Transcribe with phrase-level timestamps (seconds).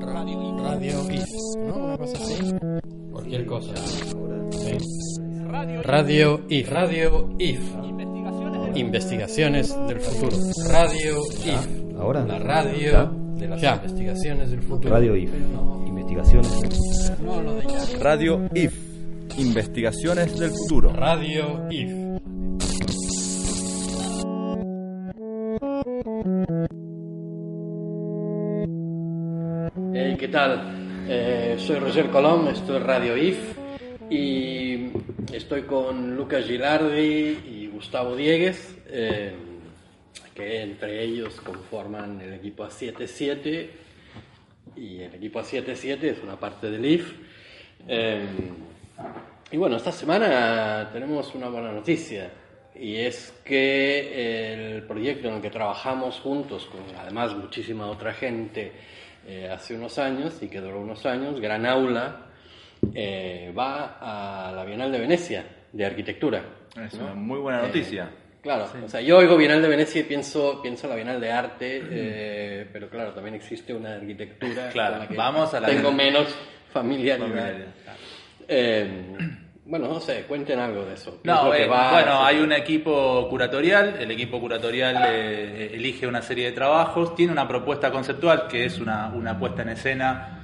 [0.00, 1.30] Radio, radio IF,
[1.68, 1.76] ¿no?
[1.76, 2.52] Una cosa así.
[3.12, 3.74] Cualquier cosa.
[4.50, 4.78] Sí.
[5.82, 6.70] Radio IF.
[6.70, 7.60] Radio IF.
[8.74, 10.36] Investigaciones del futuro.
[10.68, 11.96] Radio IF.
[12.00, 12.24] Ahora.
[12.26, 13.12] La radio Ya.
[13.36, 13.74] de las Ya.
[13.76, 14.90] investigaciones del futuro.
[14.94, 15.30] Radio IF.
[15.86, 17.12] Investigaciones.
[17.22, 17.98] No, lo de ya.
[18.00, 18.74] Radio IF.
[19.38, 20.92] Investigaciones del futuro.
[20.92, 22.01] Radio IF.
[30.44, 33.38] Eh, soy Roger Colom, esto es Radio IF
[34.10, 34.90] y
[35.32, 39.34] estoy con Lucas Gilardi y Gustavo Diegues, eh,
[40.34, 43.68] que entre ellos conforman el equipo A77
[44.74, 47.12] y el equipo A77 es una parte del IF.
[47.86, 48.26] Eh,
[49.52, 52.32] y bueno, esta semana tenemos una buena noticia
[52.74, 58.72] y es que el proyecto en el que trabajamos juntos con además muchísima otra gente
[59.26, 62.26] eh, hace unos años y que duró unos años, Gran Aula,
[62.94, 66.42] eh, va a la Bienal de Venecia de Arquitectura.
[66.84, 67.04] Es ¿no?
[67.04, 68.10] una muy buena Eh, noticia.
[68.42, 71.30] Claro, o sea, yo oigo Bienal de Venecia y pienso, pienso en la Bienal de
[71.30, 75.68] Arte, eh, pero claro, también existe una arquitectura Claro, con la que vamos a la-
[75.68, 76.34] tengo menos
[76.72, 77.18] familiaridad.
[77.18, 77.66] Familiaridad,
[78.48, 78.88] Eh,
[79.64, 81.12] bueno, no sé, cuenten algo de eso.
[81.22, 86.20] ¿Qué es No, eh, bueno, hay un equipo curatorial, el equipo curatorial eh, elige una
[86.22, 90.38] serie de trabajos, tiene una propuesta conceptual que es una, una puesta en escena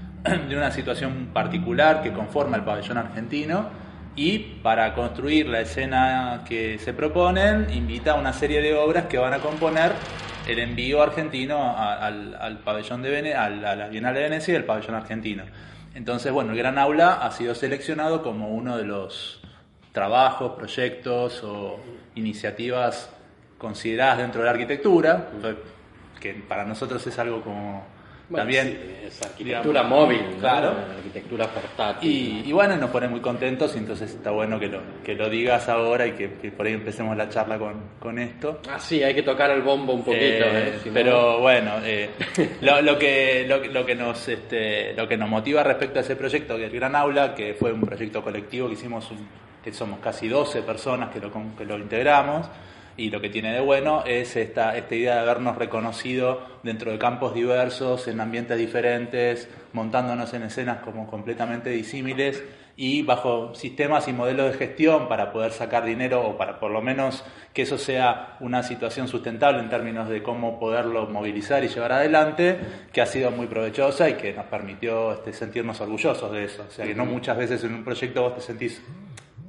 [0.49, 3.69] de una situación particular que conforma el pabellón argentino
[4.17, 9.17] y para construir la escena que se proponen invita a una serie de obras que
[9.19, 9.93] van a componer
[10.49, 14.57] el envío argentino al, al pabellón de Vene- al- a la Bienal de Venecia y
[14.57, 15.45] el pabellón argentino.
[15.99, 19.41] Entonces, bueno, el Gran Aula ha sido seleccionado como uno de los
[19.91, 21.81] trabajos, proyectos o
[22.15, 23.11] iniciativas
[23.59, 25.29] consideradas dentro de la arquitectura,
[26.21, 27.85] que para nosotros es algo como
[28.29, 28.67] Bueno, también...
[28.67, 30.39] sí, es arquitectura digamos, móvil, ¿no?
[30.39, 30.75] Claro.
[30.97, 32.11] arquitectura portátil.
[32.11, 35.31] Y, y bueno, nos pone muy contentos y entonces está bueno que lo, que lo
[35.31, 38.61] digas ahora y que, que por ahí empecemos la charla con, con esto.
[38.69, 40.79] Ah, sí, hay que tocar el bombo un poquito, Eh, ¿eh?
[40.83, 42.11] Si no- pero bueno, eh,
[42.61, 46.03] lo, lo que, lo, que- lo que nos, este, lo que nos motiva respecto a
[46.03, 49.27] ese proyecto, que el Gran Aula, que fue un proyecto colectivo que hicimos, un-
[49.65, 52.47] que somos casi 12 personas que lo, que lo integramos,
[52.99, 56.99] y lo que tiene de bueno es esta, esta idea de habernos reconocido dentro de
[56.99, 62.43] campos diversos, en ambientes diferentes, montándonos en escenas como completamente disímiles
[62.77, 66.83] y bajo sistemas y modelos de gestión para poder sacar dinero o para por lo
[66.83, 71.93] menos que eso sea una situación sustentable en términos de cómo poderlo movilizar y llevar
[71.93, 72.59] adelante,
[72.93, 76.65] que ha sido muy provechosa y que nos permitió este, sentirnos orgullosos de eso.
[76.69, 78.83] O sea que no muchas veces en un proyecto vos te sentís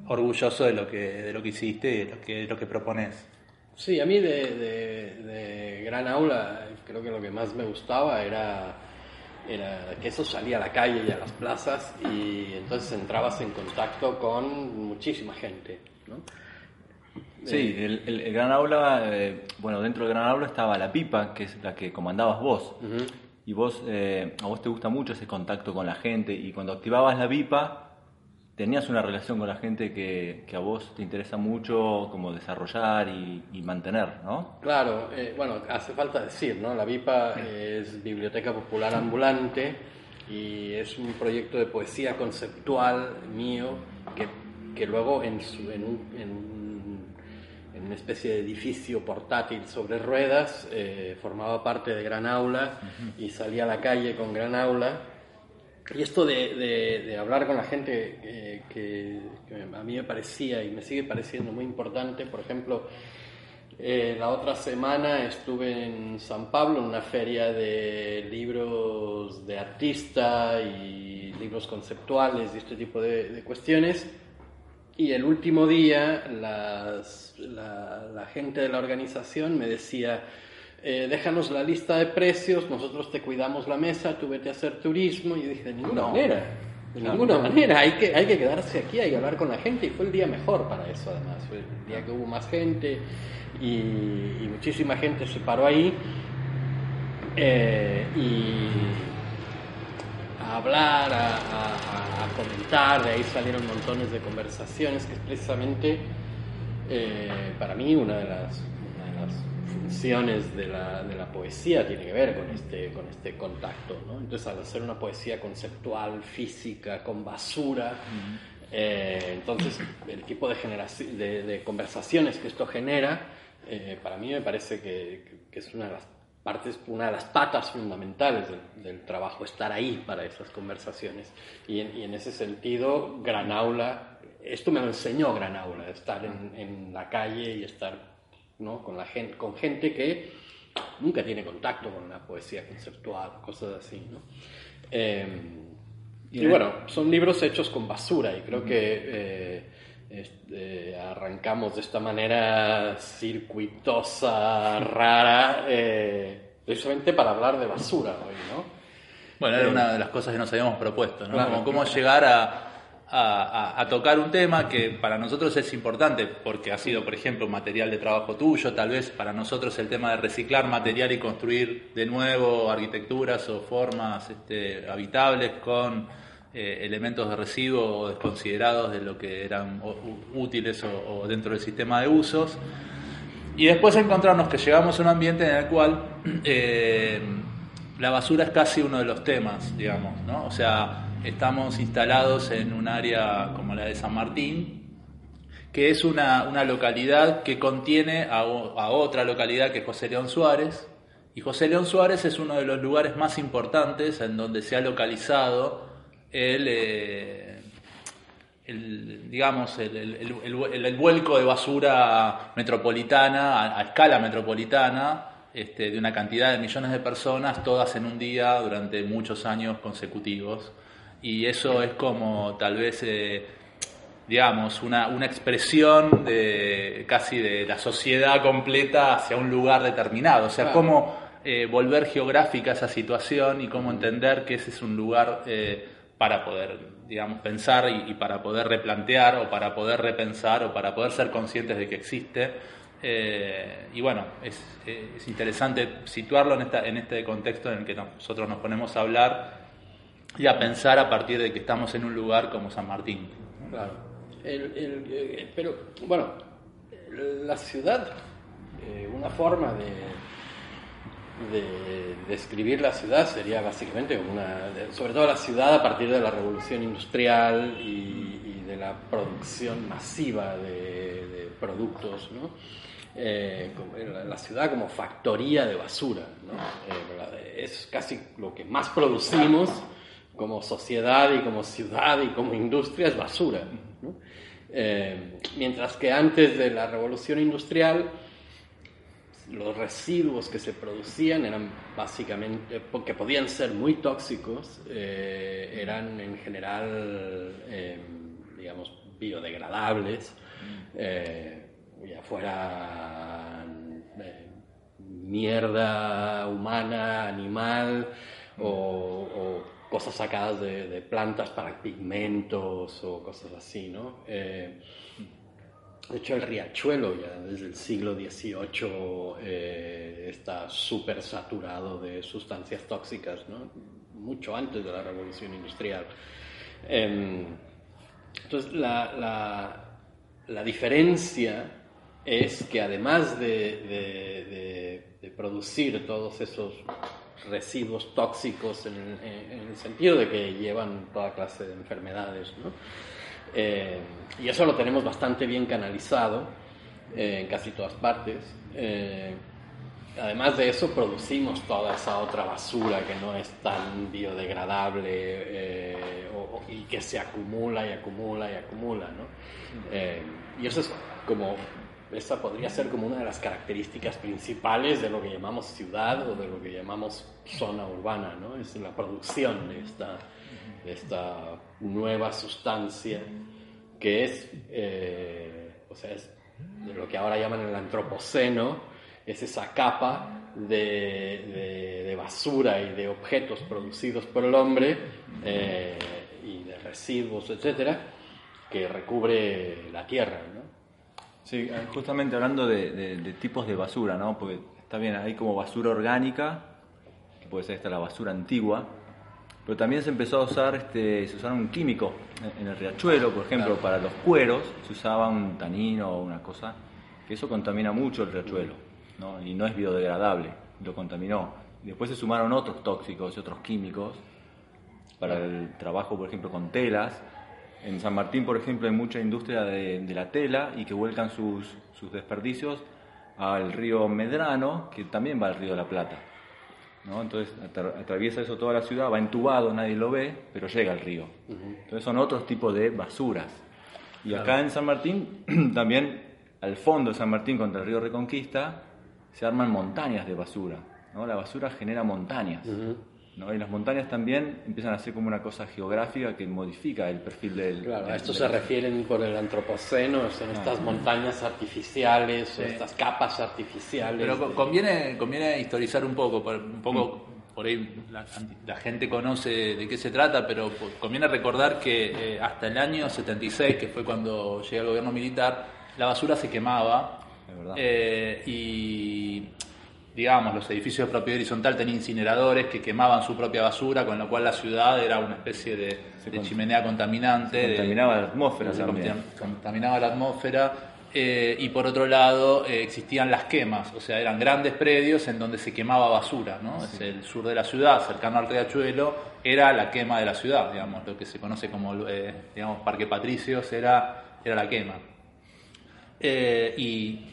[0.08, 2.66] orgulloso de lo que, de lo que hiciste y de lo que, de lo que
[2.66, 3.39] propones.
[3.80, 8.22] Sí, a mí de, de- de Gran Aula creo que lo que más me gustaba
[8.24, 8.76] era,
[9.48, 13.52] era que eso salía a la calle y a las plazas y entonces entrabas en
[13.52, 16.16] contacto con muchísima gente, ¿no?
[17.46, 21.34] Sí, el, el- el Gran Aula, eh, bueno, dentro del Gran Aula estaba la pipa,
[21.34, 22.76] que es la que comandabas vos.
[23.46, 26.74] Y vos, eh, a vos te gusta mucho ese contacto con la gente y cuando
[26.74, 27.89] activabas la pipa
[28.60, 33.08] tenías una relación con la gente que, que a vos te interesa mucho como desarrollar
[33.08, 34.58] y, y mantener, ¿no?
[34.62, 36.76] Claro, eh, bueno, hace falta decir, ¿no?
[36.76, 39.78] La VIPA es Biblioteca Popular Ambulante
[40.30, 43.78] y es un proyecto de poesía conceptual mío
[44.14, 44.28] que,
[44.76, 47.06] que luego en, su- en, un- en un-
[47.76, 52.74] en una especie de edificio portátil sobre ruedas eh, formaba parte de Gran Aula
[53.18, 55.00] y salía a la calle con Gran Aula.
[55.96, 60.04] Y esto de, de- de hablar con la gente eh, que, que a mí me
[60.04, 62.88] parecía y me sigue pareciendo muy importante, por ejemplo,
[63.80, 70.62] eh, la otra semana estuve en San Pablo en una feria de libros de artista
[70.62, 74.08] y libros conceptuales y este tipo de, de cuestiones.
[74.98, 80.24] Y el último día las- la, la gente de la organización me decía,
[80.84, 84.80] eh, déjanos la lista de precios, nosotros te cuidamos la mesa, tú vete a hacer
[84.80, 85.36] turismo.
[85.38, 86.44] Y yo dije, de ninguna manera,
[86.94, 89.88] de ninguna manera, hay que, hay que quedarse aquí, hay que hablar con la gente.
[89.88, 92.98] Y fue el día mejor para eso además, fue el día que hubo más gente
[93.62, 95.94] y, y muchísima gente se paró ahí.
[97.36, 98.70] Eh, y
[100.44, 105.20] a hablar, a, a- a- a comentar, de ahí salieron montones de conversaciones, que es
[105.20, 106.00] precisamente
[106.90, 107.30] eh,
[107.60, 108.64] para mí una de las,
[108.96, 113.08] una de las funciones de la, de la poesía tiene que ver con este, con
[113.08, 114.02] este contacto.
[114.08, 114.18] ¿no?
[114.18, 117.94] Entonces, al hacer una poesía conceptual, física, con basura,
[118.72, 120.56] eh, entonces el tipo de,
[121.18, 123.38] de, de conversaciones que esto genera
[123.68, 126.08] eh, para mí me parece que, que es una de las
[126.44, 131.32] partes, una de las patas fundamentales del, del trabajo, estar ahí para esas conversaciones.
[131.68, 136.26] Y en, y en, ese sentido, Gran Aula, esto me lo enseñó Gran Aula, estar
[136.26, 138.19] en, en la calle y estar
[138.60, 138.84] ¿no?
[138.84, 140.32] con, la gente, con gente que
[141.00, 144.08] nunca tiene contacto con la poesía conceptual, cosas así.
[144.12, 144.22] ¿no?
[144.92, 145.28] Eh,
[146.32, 149.64] y bueno, son libros hechos con basura y creo que eh,
[150.10, 158.64] este, arrancamos de esta manera circuitosa, rara, eh, precisamente para hablar de basura hoy, ¿no?
[159.40, 161.34] Bueno, era Eh, una de las cosas que nos habíamos propuesto, ¿no?
[161.34, 161.52] Claro.
[161.52, 162.69] Como cómo llegar a,
[163.12, 167.14] a- a- a tocar un tema que para nosotros es importante, porque ha sido, por
[167.16, 171.18] ejemplo, material de trabajo tuyo, tal vez para nosotros el tema de reciclar material y
[171.18, 176.08] construir de nuevo arquitecturas o formas este, habitables con
[176.54, 179.82] eh, elementos de residuo desconsiderados de lo que eran
[180.34, 182.58] útiles o, o dentro del sistema de usos.
[183.58, 186.00] Y después encontrarnos que llegamos a un ambiente en el cual
[186.44, 187.20] eh,
[188.00, 190.46] la basura es casi uno de los temas, digamos, ¿no?
[190.46, 194.98] O sea, estamos instalados en un área como la de San Martín,
[195.72, 200.88] que es una, una localidad que contiene a, otra localidad que es José León Suárez.
[201.36, 204.82] Y José León Suárez es uno de los lugares más importantes en donde se ha
[204.82, 205.88] localizado
[206.32, 207.62] el, eh,
[208.66, 215.92] digamos, el, el- el- el- el vuelco de basura metropolitana, a, a escala metropolitana, este,
[215.92, 220.72] de una cantidad de millones de personas, todas en un día durante muchos años consecutivos.
[221.22, 223.46] Y eso es como tal vez, eh,
[224.28, 230.48] digamos, una, una expresión de casi de la sociedad completa hacia un lugar determinado.
[230.48, 230.80] O sea, Claro.
[230.80, 235.88] cómo eh, volver geográfica esa situación y cómo entender que ese es un lugar eh,
[236.18, 236.78] para poder,
[237.08, 241.32] digamos, pensar y, y para poder replantear o para poder repensar o para poder ser
[241.32, 242.52] conscientes de que existe.
[243.94, 248.50] Y bueno, es, es interesante situarlo en, esta, en este contexto en el que nosotros
[248.50, 249.69] nos ponemos a hablar
[250.38, 253.30] y a pensar a partir de que estamos en un lugar como San Martín.
[253.70, 253.94] Claro.
[254.44, 255.76] Eh, pero,
[256.08, 256.34] bueno,
[257.12, 258.14] la ciudad,
[258.82, 259.86] eh, una forma de,
[261.52, 266.32] de describir la ciudad sería básicamente una, sobre todo la ciudad a partir de la
[266.32, 272.52] revolución industrial y, de la producción masiva de, productos, ¿no?
[273.16, 273.74] Eh,
[274.28, 276.54] la, ciudad como factoría de basura, ¿no?
[277.58, 279.72] Es casi lo que más producimos
[280.40, 283.68] como sociedad y como ciudad y como industria es basura.
[284.72, 288.10] Eh, mientras que antes de la revolución industrial,
[289.52, 296.38] los residuos que se producían eran básicamente, porque podían ser muy tóxicos, eh, eran en
[296.38, 298.00] general, eh,
[298.58, 300.34] digamos, biodegradables,
[300.96, 303.66] ya fuera
[304.22, 304.48] eh,
[305.00, 308.08] mierda humana, animal
[308.58, 314.24] o cosas sacadas de, plantas para pigmentos o cosas así, ¿no?
[314.28, 314.80] Eh,
[316.10, 322.82] de hecho, el riachuelo ya desde el siglo XVIII eh, está súper saturado de sustancias
[322.84, 323.70] tóxicas, ¿no?
[324.14, 326.06] mucho antes de la revolución industrial.
[326.88, 327.46] Em,
[328.44, 329.14] entonces, la,
[330.48, 331.72] la- diferencia
[332.26, 336.74] es que además de, de- de- de producir todos esos
[337.50, 342.72] residuos tóxicos en, el sentido de que llevan toda clase de enfermedades, ¿no?
[343.54, 344.00] Eh,
[344.42, 346.48] y eso lo tenemos bastante bien canalizado
[347.16, 348.38] eh, en casi todas partes.
[348.76, 349.34] Eh,
[350.22, 355.98] además de eso, producimos toda esa otra basura que no es tan biodegradable
[356.68, 359.08] y que se acumula y acumula y acumula.
[359.08, 359.26] ¿no?
[360.62, 360.92] Y eso es
[361.26, 361.56] como,
[362.12, 366.36] esa podría ser como una de las características principales de lo que llamamos ciudad o
[366.36, 368.56] de lo que llamamos zona urbana, ¿no?
[368.56, 370.18] es la producción de esta,
[370.86, 373.22] de esta nueva sustancia
[374.00, 376.30] que es, eh, o sea, es
[376.86, 378.80] de lo que ahora llaman el antropoceno,
[379.26, 384.98] es esa capa de, de- basura y de objetos producidos por el hombre
[385.46, 385.98] eh,
[386.44, 387.98] y de residuos, etcétera,
[388.70, 390.62] que recubre la tierra, ¿no?
[391.50, 394.38] Sí, eh, justamente hablando de, de- de tipos de basura, ¿no?
[394.38, 396.60] Porque está bien, hay como basura orgánica,
[397.42, 398.86] que puede ser esta la basura antigua,
[399.66, 402.12] pero también se empezó a usar, este, se usaron químicos
[402.60, 403.82] en, el riachuelo, por ejemplo, Claro.
[403.82, 406.76] para los cueros se usaba un tanino o una cosa,
[407.28, 408.76] que eso contamina mucho el riachuelo,
[409.18, 409.42] ¿no?
[409.42, 410.52] Y no es biodegradable,
[410.86, 411.50] lo contaminó.
[411.82, 414.14] Después se sumaron otros tóxicos y otros químicos
[415.18, 417.20] para el trabajo, por ejemplo, con telas.
[417.86, 421.30] En San Martín, por ejemplo, hay mucha industria de, de la tela y que vuelcan
[421.32, 422.84] sus, sus desperdicios
[423.38, 426.18] al río Medrano, que también va al río de la Plata.
[427.06, 427.22] ¿no?
[427.22, 431.00] Entonces atra- atraviesa eso toda la ciudad, va entubado, nadie lo ve, pero llega al
[431.00, 431.26] río.
[431.48, 433.48] Entonces son otros tipos de basuras.
[434.26, 436.22] Y acá en San Martín, también
[436.60, 438.82] al fondo de San Martín contra el río Reconquista,
[439.32, 440.78] se arman montañas de basura.
[441.14, 441.26] ¿no?
[441.26, 442.68] La basura genera montañas.
[443.40, 443.54] ¿No?
[443.54, 447.56] Y las montañas también empiezan a ser como una cosa geográfica que modifica el perfil
[447.56, 447.84] del...
[447.86, 452.94] Claro, a esto del- se refieren por el antropoceno, son estas montañas artificiales o estas
[452.94, 454.22] capas artificiales.
[454.22, 458.26] Pero de- conviene, conviene historizar un poco, por, un poco por ahí la,
[458.66, 463.10] la gente conoce de qué se trata, pero conviene recordar que eh, hasta el año
[463.10, 465.66] 76, que fue cuando llega el gobierno militar,
[465.98, 467.20] la basura se quemaba
[467.50, 467.74] Es verdad.
[467.78, 469.44] eh, y
[470.16, 474.30] digamos los edificios de propiedad horizontal tenían incineradores que quemaban su propia basura, con lo
[474.30, 475.98] cual la ciudad era una especie de,
[476.42, 477.68] chimenea contaminante.
[477.68, 479.24] contaminaba la atmósfera se también.
[479.38, 480.74] contaminaba la atmósfera
[481.14, 485.40] eh, y por otro lado eh, existían las quemas, o sea, eran grandes predios en
[485.40, 486.84] donde se quemaba basura, ¿no?
[486.84, 490.72] Es el sur de la ciudad, cercano al riachuelo, era la quema de la ciudad,
[490.72, 494.96] digamos, lo que se conoce como, eh, digamos, Parque Patricios era, era la quema.
[496.20, 497.26] Eh, y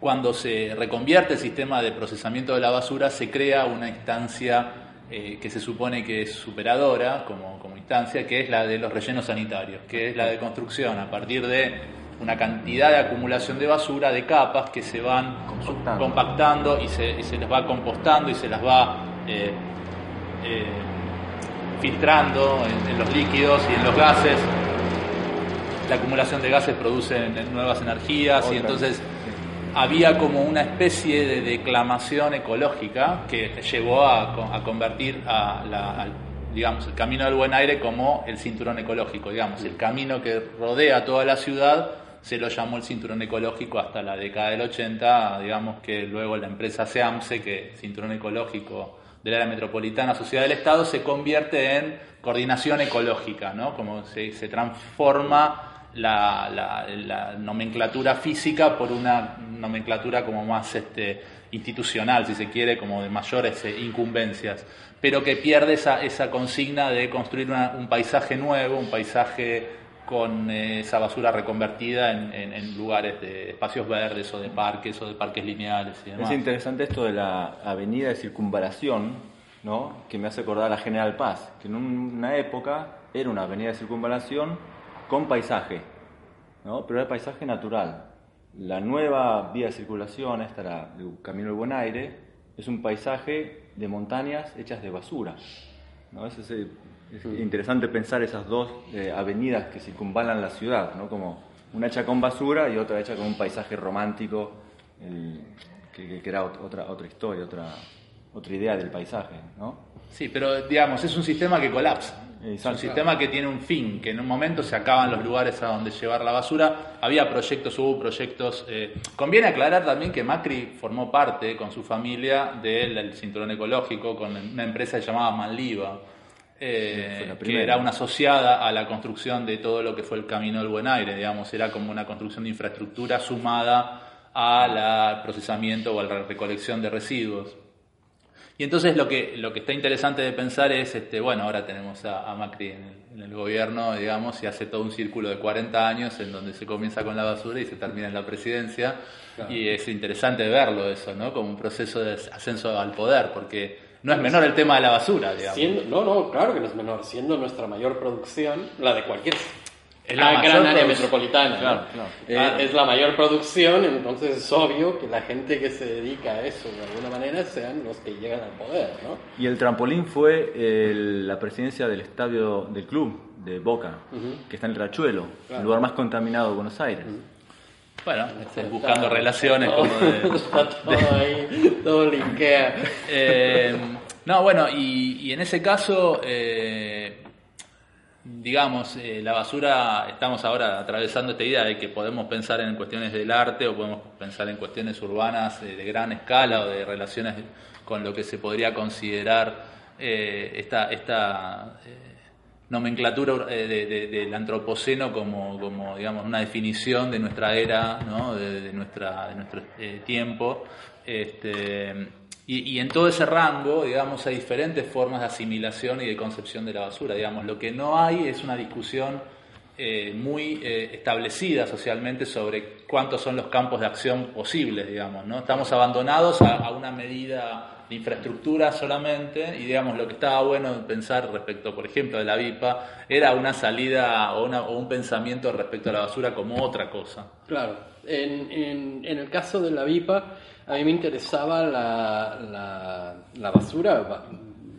[0.00, 4.72] cuando se reconvierte el sistema de procesamiento de la basura, se crea una instancia
[5.10, 8.92] eh, que se supone que es superadora como, como instancia, que es la de los
[8.92, 11.80] rellenos sanitarios, que es la de construcción a partir de
[12.20, 16.04] una cantidad de acumulación de basura, de capas que se van Compactando.
[16.04, 19.50] compactando y se, y se les va compostando y se las va eh,
[20.44, 20.64] eh,
[21.80, 24.38] filtrando en, en los líquidos y en los gases.
[25.88, 29.00] La acumulación de gases produce nuevas energías y entonces
[29.74, 36.02] había como una especie de declamación ecológica que llevó a, co- a convertir a la-
[36.02, 36.12] al,
[36.54, 41.04] digamos, el camino del buen aire como el cinturón ecológico, digamos, el camino que rodea
[41.04, 45.80] toda la ciudad se lo llamó el cinturón ecológico hasta la década del 80, digamos
[45.80, 51.02] que luego la empresa SEAMSE, que cinturón ecológico del área metropolitana, sociedad del Estado, se
[51.02, 53.74] convierte en coordinación ecológica, ¿no?
[53.74, 61.22] Como se, se transforma la, la- la nomenclatura física por una nomenclatura como más este,
[61.50, 64.64] institucional, si se quiere, como de mayores eh, incumbencias,
[65.00, 69.66] pero que pierde esa, esa consigna de construir una- un paisaje nuevo, un paisaje
[70.04, 75.00] con eh, esa basura reconvertida en, en- en lugares de espacios verdes o de parques
[75.02, 76.30] o de parques lineales y demás.
[76.30, 79.14] Es interesante esto de la avenida de circunvalación,
[79.62, 80.04] ¿no?
[80.08, 83.42] que me hace acordar a la General Paz, que en un- una época era una
[83.42, 84.58] avenida de circunvalación
[85.08, 85.80] con paisaje,
[86.64, 86.86] ¿no?
[86.86, 88.04] pero era paisaje natural.
[88.58, 92.18] La nueva vía de circulación, esta la del Camino del Buen Aire,
[92.56, 95.36] es un paisaje de montañas hechas de basura.
[96.12, 96.26] ¿no?
[96.26, 96.66] Es, ese-
[97.12, 101.08] es interesante pensar esas dos eh, avenidas que circunvalan la ciudad, ¿no?
[101.08, 104.52] como una hecha con basura y otra hecha con un paisaje romántico,
[105.00, 105.40] el-
[105.94, 107.74] que, que- que era ot- otra, otra historia, otra,
[108.34, 109.36] otra idea del paisaje.
[109.58, 109.76] ¿no?
[110.10, 112.24] Sí, pero digamos, es un sistema que colapsa.
[112.44, 115.60] Es un sistema que tiene un fin, que en un momento se acaban los lugares
[115.62, 116.98] a donde llevar la basura.
[117.00, 118.64] Había proyectos, hubo proyectos.
[118.68, 124.36] eh, Conviene aclarar también que Macri formó parte con su familia del cinturón ecológico con
[124.36, 126.00] una empresa llamada Manliva,
[126.60, 130.26] eh, Sí, que era una asociada a la construcción de todo lo que fue el
[130.26, 136.00] Camino del Buen Aire, digamos, era como una construcción de infraestructura sumada al procesamiento o
[136.00, 137.56] a la recolección de residuos.
[138.58, 142.04] Y entonces lo que, lo que está interesante de pensar es, este, bueno, ahora tenemos
[142.04, 145.38] a, a Macri en el, en el gobierno, digamos, y hace todo un círculo de
[145.38, 148.96] 40 años en donde se comienza con la basura y se termina en la presidencia.
[149.48, 151.32] Y es interesante verlo eso, ¿no?
[151.32, 154.90] Como un proceso de ascenso al poder, porque no es menor el tema de la
[154.90, 155.54] basura, digamos.
[155.54, 159.36] Siendo, no, no, claro que no es menor, siendo nuestra mayor producción, la de cualquier
[160.08, 161.50] Es la ah, gran área metropolitana.
[161.54, 161.60] ¿no?
[161.60, 162.08] Claro, claro.
[162.26, 162.56] Eh, Ah.
[162.58, 166.68] Es la mayor producción, entonces es obvio que la gente que se dedica a eso
[166.70, 169.18] de alguna manera sean los que llegan al poder, ¿no?
[169.38, 173.98] Y el trampolín fue el- la presidencia del estadio del club de Boca,
[174.48, 177.04] que está en el Rachuelo, el lugar más contaminado de Buenos Aires.
[178.04, 182.76] Bueno, este, buscando relaciones como de, Está todo ahí, todo linkea.
[183.10, 183.76] Eh,
[184.24, 187.22] no, bueno, y, y en ese caso, eh,
[188.30, 193.12] digamos, eh, la basura, estamos ahora atravesando esta idea de que podemos pensar en cuestiones
[193.12, 197.34] del arte o podemos pensar en cuestiones urbanas eh, de gran escala o de relaciones
[197.84, 199.64] con lo que se podría considerar
[199.98, 201.80] eh, esta, esta
[202.70, 208.34] nomenclatura de- de- del antropoceno como, como, digamos, una definición de nuestra era, ¿no?
[208.34, 209.62] de, de nuestra, de nuestro
[210.04, 210.64] tiempo.
[211.06, 212.08] Este,
[212.48, 216.64] y, y en todo ese rango, digamos, hay diferentes formas de asimilación y de concepción
[216.64, 217.14] de la basura.
[217.14, 219.20] Digamos, lo que no hay es una discusión
[219.76, 225.38] eh, muy eh, establecida socialmente sobre cuántos son los campos de acción posibles, digamos, ¿no?
[225.38, 231.30] Estamos abandonados a, una medida de infraestructura solamente y digamos lo que estaba bueno pensar
[231.32, 235.90] respecto, por ejemplo, de la VIPA era una salida o, una- o un pensamiento respecto
[235.90, 237.26] a la basura como otra cosa.
[237.46, 237.76] Claro,
[238.06, 240.34] en, en- en el caso de la VIPA,
[240.68, 242.38] a mí me interesaba la,
[243.34, 244.26] la- basura ba-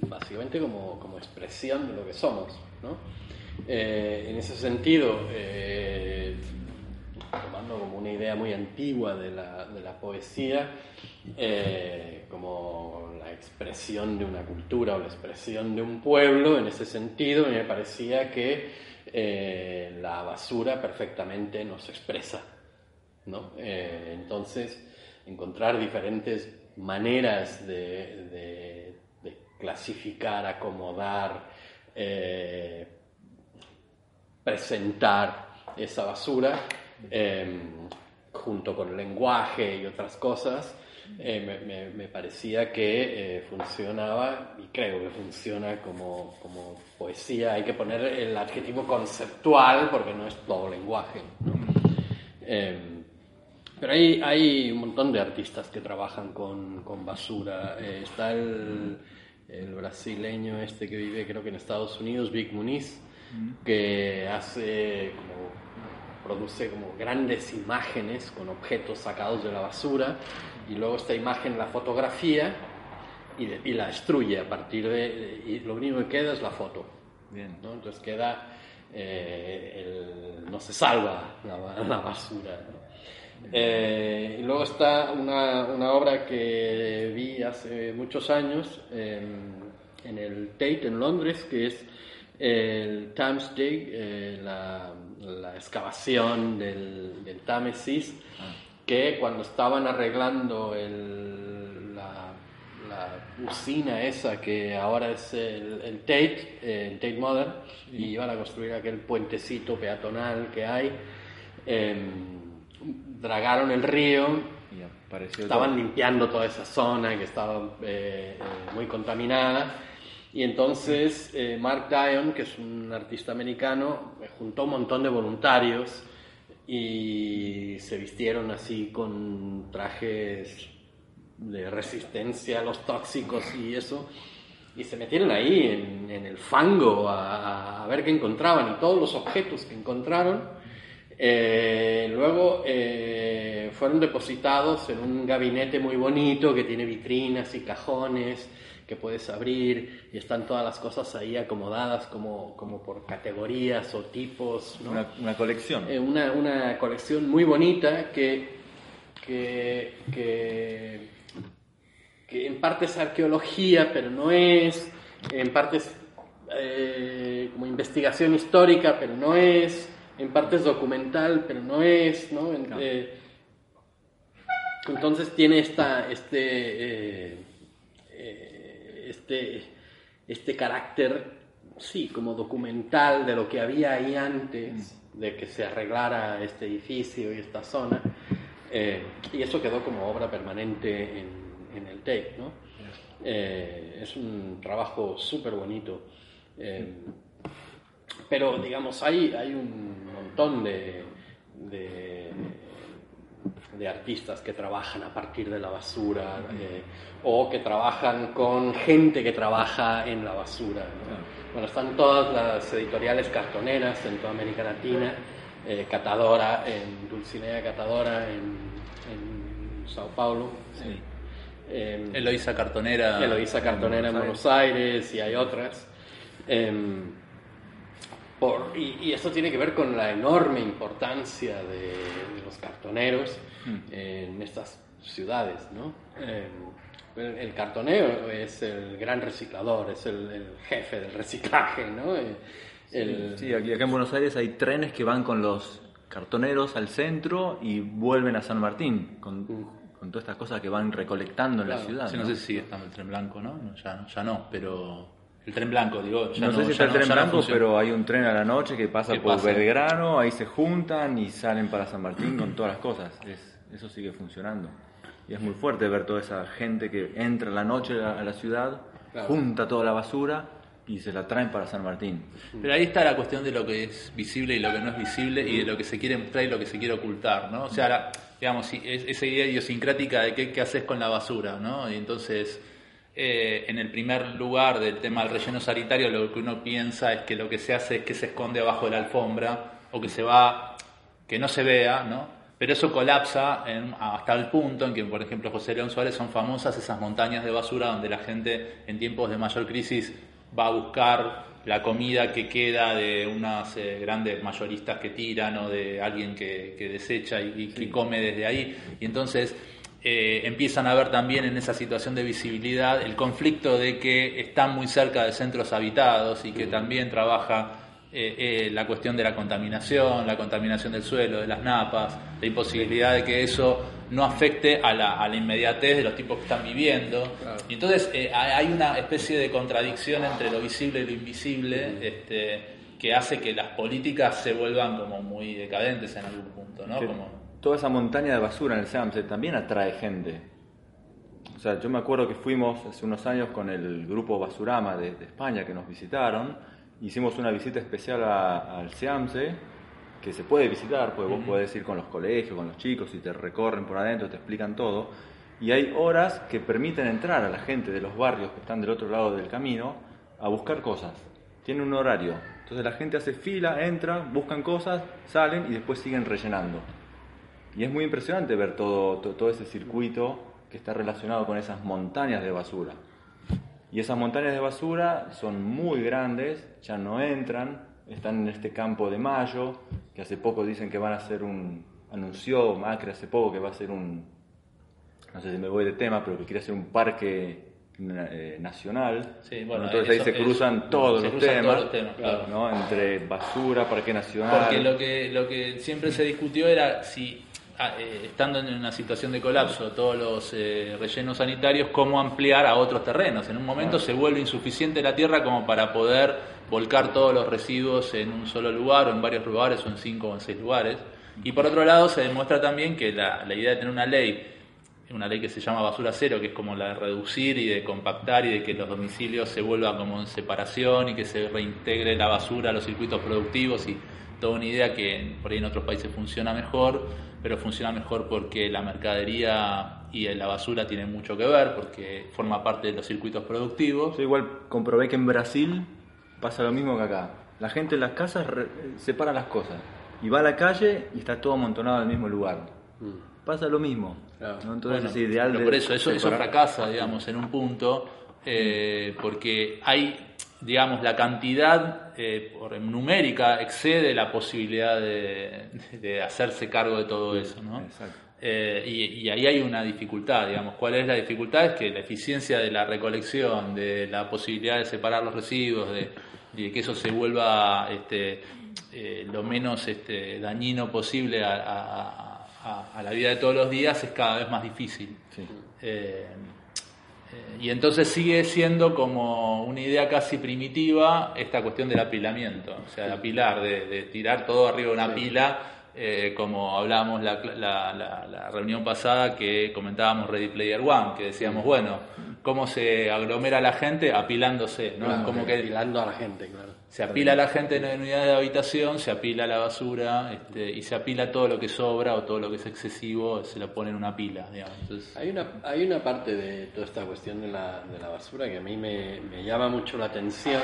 [0.07, 2.53] básicamente como, como expresión de lo que somos,
[2.83, 2.97] ¿no?
[3.67, 6.35] Eh, en ese sentido, eh,
[7.43, 10.69] tomando como una idea muy antigua de la, de la poesía,
[11.37, 16.85] eh, como la expresión de una cultura o la expresión de un pueblo, en ese
[16.85, 18.89] sentido me parecía que
[20.01, 22.41] la basura perfectamente nos expresa.
[23.25, 23.51] ¿no?
[23.57, 24.79] Entonces,
[25.29, 31.49] encontrar diferentes maneras de, de- de clasificar, acomodar,
[31.95, 32.87] eh,
[34.43, 36.59] presentar esa basura,
[37.11, 37.59] eh,
[38.31, 40.75] junto con el lenguaje y otras cosas,
[41.17, 47.53] eh, me, me- me parecía que eh, funcionaba, y creo que funciona como, como poesía.
[47.53, 51.21] Hay que poner el adjetivo conceptual porque no es todo lenguaje.
[51.41, 51.53] ¿no?
[52.41, 52.98] Eh,
[53.79, 57.77] pero hay, hay un montón de artistas que trabajan con, con basura.
[57.79, 58.97] Eh, está el,
[59.47, 63.01] el brasileño este que vive creo que en Estados Unidos, Vic Muniz,
[63.63, 65.49] que hace como,
[66.23, 70.17] produce como grandes imágenes con objetos sacados de la basura
[70.67, 72.55] y luego esta imagen la fotografía
[73.37, 75.43] y, de- y la destruye a partir de...
[75.45, 76.85] y lo único que queda es la foto.
[77.31, 77.57] Bien.
[77.61, 77.73] ¿no?
[77.73, 78.47] Entonces queda,
[78.93, 79.83] eh,
[80.41, 82.61] el- no se salva la, ba- la basura.
[82.71, 82.88] ¿no?
[83.51, 89.53] Eh, y luego está una, una obra que vi hace muchos años em,
[90.03, 91.85] en el Tate en Londres, que es
[92.37, 98.15] el Thames Dig, eh, la, la excavación del, del Támesis,
[98.85, 102.33] que cuando estaban arreglando el, la,
[102.87, 107.53] la usina esa que ahora es el, el Tate, eh, el Tate Modern,
[107.91, 110.91] y iban a construir aquel puentecito peatonal que hay,
[111.65, 112.38] em,
[113.19, 114.27] dragaron el río
[114.71, 115.77] Y apareció estaban todo.
[115.77, 119.75] limpiando toda esa zona que estaba eh, eh, muy contaminada.
[120.31, 126.03] Y entonces eh, Mark Dion, que es un artista americano, juntó un montón de voluntarios
[126.67, 130.69] y se vistieron así con trajes
[131.37, 134.07] de resistencia a los tóxicos y eso.
[134.75, 138.73] Y se metieron ahí en, en el fango a, a ver qué encontraban.
[138.73, 140.58] Y todos los objetos que encontraron
[141.21, 148.49] eh, luego eh, fueron depositados en un gabinete muy bonito que tiene vitrinas y cajones
[148.87, 154.03] que puedes abrir y están todas las cosas ahí acomodadas como, como por categorías o
[154.05, 154.79] tipos.
[154.81, 154.91] ¿no?
[154.91, 155.91] Una, una colección.
[155.91, 158.49] Eh, una, una colección muy bonita que,
[159.27, 161.07] que, que,
[162.25, 164.89] que en parte es arqueología, pero no es,
[165.33, 165.95] en parte es
[166.57, 172.53] eh, como investigación histórica, pero no es, en parte es documental, pero no es, ¿no?
[172.53, 173.09] En- eh,
[174.87, 176.39] entonces tiene esta, este,
[177.31, 177.37] eh,
[178.11, 179.63] eh, este,
[180.27, 181.31] este carácter,
[181.77, 187.33] sí, como documental de lo que había ahí antes, de que se arreglara este edificio
[187.33, 188.01] y esta zona.
[189.33, 191.27] y eso quedó como obra permanente en,
[191.75, 192.51] en el TAPE, ¿no?
[193.23, 196.03] Es un trabajo súper bonito.
[198.17, 201.03] Eh, pero, digamos, hay, hay un montón de,
[201.69, 202.31] de,
[203.77, 206.81] de artistas que trabajan a partir de la basura eh,
[207.23, 210.81] o que trabajan con gente que trabaja en la basura.
[210.81, 211.53] ¿no?
[211.53, 215.13] Bueno, están todas las editoriales cartoneras en toda América Latina,
[215.67, 218.69] eh, Catadora, en Dulcinea Catadora, en,
[219.11, 220.49] en Sao Paulo.
[220.73, 220.99] Sí.
[221.71, 223.23] em, Eloísa Cartonera.
[223.23, 225.87] Eloísa Cartonera en Buenos Aires y hay otras.
[226.47, 227.11] Em,
[228.39, 231.79] por- y, y esto tiene que ver con la enorme importancia de,
[232.35, 233.37] de los cartoneros
[233.91, 235.93] en estas ciudades, ¿no?
[236.21, 236.45] Em,
[237.15, 242.15] el, el cartonero es el gran reciclador, es el, el jefe del reciclaje, ¿no?
[242.15, 242.35] Eh,
[242.91, 246.87] el- Sí, aquí, acá en Buenos Aires hay trenes que van con los cartoneros al
[246.87, 251.69] centro y vuelven a San Martín con, con todas estas cosas que van recolectando en
[251.69, 251.87] la Claro.
[251.89, 252.07] ciudad.
[252.09, 253.53] Sí, no sé si estando el tren blanco, ¿no?
[253.57, 255.18] No, ya, ya no, pero.
[255.49, 256.31] El tren blanco, digo.
[256.33, 258.45] Ya no, sé si está el tren no blanco, pero hay un tren a la
[258.45, 259.47] noche que pasa ¿Qué por pasa?
[259.47, 263.11] Belgrano, ahí se juntan y salen para San Martín con todas las cosas.
[263.25, 264.69] Es- eso sigue funcionando.
[265.27, 268.33] Y es muy fuerte ver toda esa gente que entra a la noche a, la
[268.33, 268.81] ciudad,
[269.11, 269.27] Claro.
[269.27, 270.45] junta toda la basura
[270.85, 272.25] y se la traen para San Martín.
[272.61, 274.97] Pero ahí está la cuestión de lo que es visible y lo que no es
[274.99, 277.63] visible y de lo que se quiere mostrar y lo que se quiere ocultar, ¿no?
[277.65, 281.89] O sea, la- digamos, esa idea idiosincrática de qué, qué haces con la basura, ¿no?
[281.91, 282.59] Y entonces,
[283.15, 287.21] eh, en el primer lugar del tema del relleno sanitario, lo que uno piensa es
[287.21, 290.09] que lo que se hace es que se esconde abajo de la alfombra o que
[290.09, 290.77] se va,
[291.27, 292.27] que no se vea, ¿no?
[292.57, 296.29] Pero eso colapsa en- hasta el punto en que, por ejemplo, José León Suárez son
[296.29, 300.13] famosas esas montañas de basura donde la gente en tiempos de mayor crisis
[300.57, 305.69] va a buscar la comida que queda de unas eh, grandes mayoristas que tiran o
[305.69, 308.77] de alguien que, que desecha y, y que come desde ahí.
[308.99, 309.55] Y entonces
[310.03, 314.75] eh, empiezan a ver también en esa situación de visibilidad el conflicto de que están
[314.75, 317.79] muy cerca de centros habitados y que también trabaja
[318.11, 322.47] eh, eh, la cuestión de la contaminación, la contaminación del suelo, de las napas, la
[322.47, 326.43] imposibilidad de que eso no afecte a la, a la inmediatez de los tipos que
[326.45, 327.37] están viviendo.
[327.67, 332.59] Y entonces eh, hay una especie de contradicción entre lo visible y lo invisible este,
[332.97, 336.97] que hace que las políticas se vuelvan como muy decadentes en algún punto, ¿no?
[336.97, 340.41] Como, Toda esa montaña de basura en el Seamse también atrae gente.
[341.55, 345.15] O sea, yo me acuerdo que fuimos hace unos años con el grupo Basurama de,
[345.15, 346.57] de España que nos visitaron.
[347.01, 349.55] Hicimos una visita especial a- al Seamse,
[350.21, 353.19] que se puede visitar, porque vos podés ir con los colegios, con los chicos, y
[353.19, 355.09] te recorren por adentro, te explican todo.
[355.59, 358.91] Y hay horas que permiten entrar a la gente de los barrios que están del
[358.91, 359.95] otro lado del camino
[360.39, 361.11] a buscar cosas.
[361.65, 362.35] Tiene un horario.
[362.63, 366.79] Entonces la gente hace fila, entra, buscan cosas, salen y después siguen rellenando.
[367.77, 371.83] Y es muy impresionante ver todo, to- todo, ese circuito que está relacionado con esas
[371.83, 372.93] montañas de basura.
[373.91, 379.09] Y esas montañas de basura son muy grandes, ya no entran, están en este campo
[379.09, 379.79] de Mayo,
[380.13, 383.69] que hace poco dicen que van a hacer un, anunció Macri hace poco que va
[383.69, 384.25] a hacer un,
[385.33, 389.37] no sé si me voy de tema, pero que quiere hacer un parque eh, nacional.
[389.41, 391.91] Sí, bueno, entonces ahí eso- se eso- cruzan todos, se los, cruzan temas, todos los
[391.91, 392.45] temas, claro.
[392.49, 392.69] ¿no?
[392.83, 394.59] entre basura, parque nacional.
[394.65, 397.43] Porque lo que, lo que siempre se discutió era si,
[398.25, 403.03] estando en una situación de colapso, todos los eh, rellenos sanitarios, cómo ampliar a otros
[403.05, 403.47] terrenos.
[403.47, 406.35] En un momento se vuelve insuficiente la tierra como para poder
[406.69, 410.29] volcar todos los residuos en un solo lugar o en varios lugares o en cinco
[410.29, 410.97] o en seis lugares.
[411.43, 414.55] Y por otro lado se demuestra también que la, la idea de tener una ley
[415.11, 417.83] una ley que se llama basura cero, que es como la de reducir y de
[417.83, 422.15] compactar y de que los domicilios se vuelvan como en separación y que se reintegre
[422.15, 423.97] la basura a los circuitos productivos y
[424.39, 427.07] toda una idea que por ahí en otros países funciona mejor,
[427.41, 432.63] pero funciona mejor porque la mercadería y la basura tienen mucho que ver, porque forma
[432.63, 434.17] parte de los circuitos productivos.
[434.17, 435.85] Yo igual comprobé que en Brasil
[436.41, 437.29] pasa lo mismo que acá.
[437.59, 439.77] La gente en las casas re- separa las cosas
[440.21, 442.67] y va a la calle y está todo amontonado en el mismo lugar.
[443.45, 444.17] Pasa lo mismo.
[444.37, 444.59] Claro.
[444.65, 444.73] ¿no?
[444.73, 448.07] Entonces Bueno, es ideal pero de por eso, eso, fracasa, digamos, en un punto,
[448.45, 450.28] eh, porque hay,
[450.61, 457.37] digamos, la cantidad eh, por- numérica excede la posibilidad de, de hacerse cargo de todo
[457.39, 457.79] eso, ¿no?
[458.41, 460.75] Eh, y, y ahí hay una dificultad, digamos.
[460.75, 461.65] ¿Cuál es la dificultad?
[461.65, 466.09] Es que la eficiencia de la recolección, de la posibilidad de separar los residuos, de,
[466.53, 468.41] de que eso se vuelva este,
[468.93, 473.69] eh, lo menos este, dañino posible a, a- a- a la vida de todos los
[473.69, 475.15] días, es cada vez más difícil.
[475.35, 475.45] Sí.
[477.31, 482.89] Eh, y entonces sigue siendo como una idea casi primitiva esta cuestión del apilamiento, o
[482.89, 487.35] sea, de apilar, de, de tirar todo arriba de una pila, eh, como hablábamos la,
[487.43, 491.99] la, la- la reunión pasada que comentábamos Ready Player One, que decíamos, bueno,
[492.41, 494.13] ¿cómo se aglomera la gente?
[494.13, 495.05] Apilándose, ¿no?
[495.07, 496.69] Claro, como que apilando a la gente, claro.
[496.89, 500.95] se apila la gente en unidades de habitación, se apila la basura este, y se
[500.95, 503.97] apila todo lo que sobra o todo lo que es excesivo, se lo pone en
[503.97, 504.75] una pila, digamos.
[504.81, 508.47] Entonces, Hay una, hay una parte de toda esta cuestión de la, de la basura
[508.49, 510.61] que a mí me, me llama mucho la atención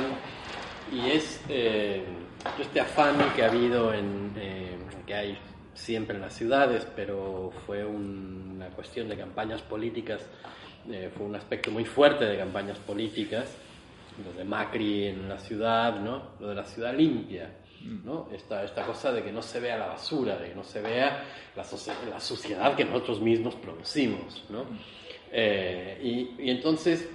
[0.91, 2.03] y es eh,
[2.59, 5.37] este afán que ha habido en, eh, que hay
[5.73, 10.21] siempre en las ciudades, pero fue un- una cuestión de campañas políticas,
[10.89, 13.49] eh, fue un aspecto muy fuerte de campañas políticas,
[14.25, 16.31] lo de Macri en la ciudad, ¿no?
[16.39, 17.49] lo de la ciudad limpia.
[18.03, 18.29] ¿no?
[18.33, 21.23] Esta, esta cosa de que no se vea la basura, de que no se vea
[21.55, 21.63] la,
[22.09, 24.43] la suciedad que nosotros mismos producimos.
[24.49, 24.65] ¿no?
[25.31, 25.99] Eh,
[26.39, 27.07] y, y entonces,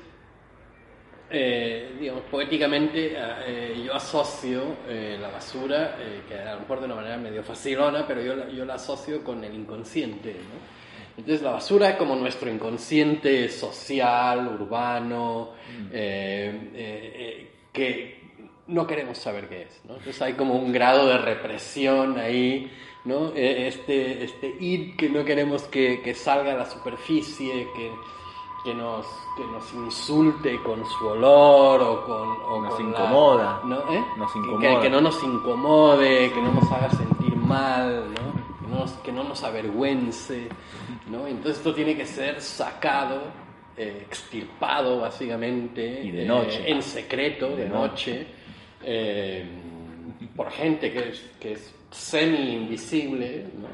[1.31, 6.87] eh, digamos, poéticamente eh, yo asocio eh, la basura, eh, que a lo mejor de
[6.87, 10.33] una manera medio facilona, pero yo la, yo la asocio con el inconsciente.
[10.33, 10.81] ¿no?
[11.17, 15.51] Entonces la basura es como nuestro inconsciente social, urbano,
[15.93, 18.21] eh, eh, eh, que
[18.69, 19.81] no queremos saber qué es.
[19.85, 19.97] ¿no?
[19.97, 22.71] Entonces hay como un grado de represión ahí,
[23.05, 23.33] ¿no?
[23.35, 27.91] Eh, este, este id que no queremos que, que salga a la superficie, que,
[28.65, 32.29] que nos, que nos insulte con su olor o con...
[32.29, 33.61] O Nos con la- incomoda.
[33.65, 33.79] ¿no?
[33.93, 34.05] ¿Eh?
[34.19, 34.81] Nos Que- incomoda.
[34.83, 38.33] Que, no nos incomode, que no nos haga sentir mal, ¿no?
[38.61, 40.49] Que, no nos, que no nos avergüence.
[41.11, 41.27] ¿no?
[41.27, 43.23] Entonces esto tiene que ser sacado,
[43.77, 46.03] eh, extirpado básicamente.
[46.05, 46.71] Y de eh, noche.
[46.71, 48.27] en secreto, de, De noche.
[48.83, 49.45] eh,
[50.37, 53.47] por gente que es, que es semi-invisible.
[53.59, 53.69] ¿no?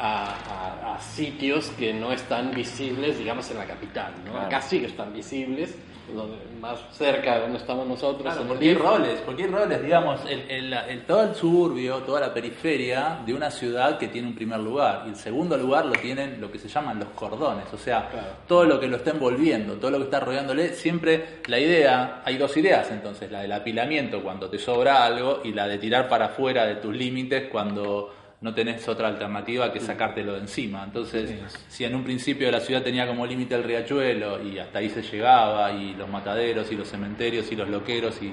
[0.00, 0.26] A,
[0.92, 4.12] a- a sitios que no están visibles, digamos, en la capital.
[4.24, 4.30] ¿no?
[4.32, 4.46] Claro.
[4.46, 5.74] Acá sí que están visibles,
[6.14, 8.22] donde- más cerca de donde estamos nosotros.
[8.22, 12.20] Claro, porque hay roles, porque hay roles, digamos, el, el- el- todo el suburbio, toda
[12.20, 15.92] la periferia de una ciudad que tiene un primer lugar y el segundo lugar lo
[15.92, 18.26] tienen lo que se llaman los cordones, o sea, Claro.
[18.46, 22.38] todo lo que lo está envolviendo, todo lo que está rodeándole, siempre la idea, hay
[22.38, 26.26] dos ideas entonces, la del apilamiento cuando te sobra algo y la de tirar para
[26.26, 30.84] afuera de tus límites cuando no tenés otra alternativa que sacártelo de encima.
[30.84, 31.30] Entonces,
[31.68, 35.02] si en un principio la ciudad tenía como límite el riachuelo y hasta ahí se
[35.02, 38.32] llegaba, y los mataderos y los cementerios y los loqueros y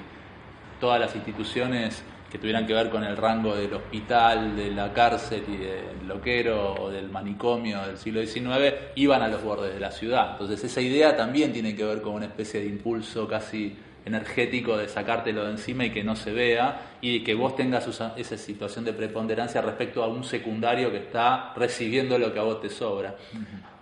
[0.79, 5.43] todas las instituciones que tuvieran que ver con el rango del hospital, de la cárcel
[5.47, 9.91] y del loquero o del manicomio del siglo XIX, iban a los bordes de la
[9.91, 10.33] ciudad.
[10.33, 14.87] Entonces esa idea también tiene que ver con una especie de impulso casi energético de
[14.87, 18.93] sacártelo de encima y que no se vea y que vos tengas esa situación de
[18.93, 23.15] preponderancia respecto a un secundario que está recibiendo lo que a vos te sobra.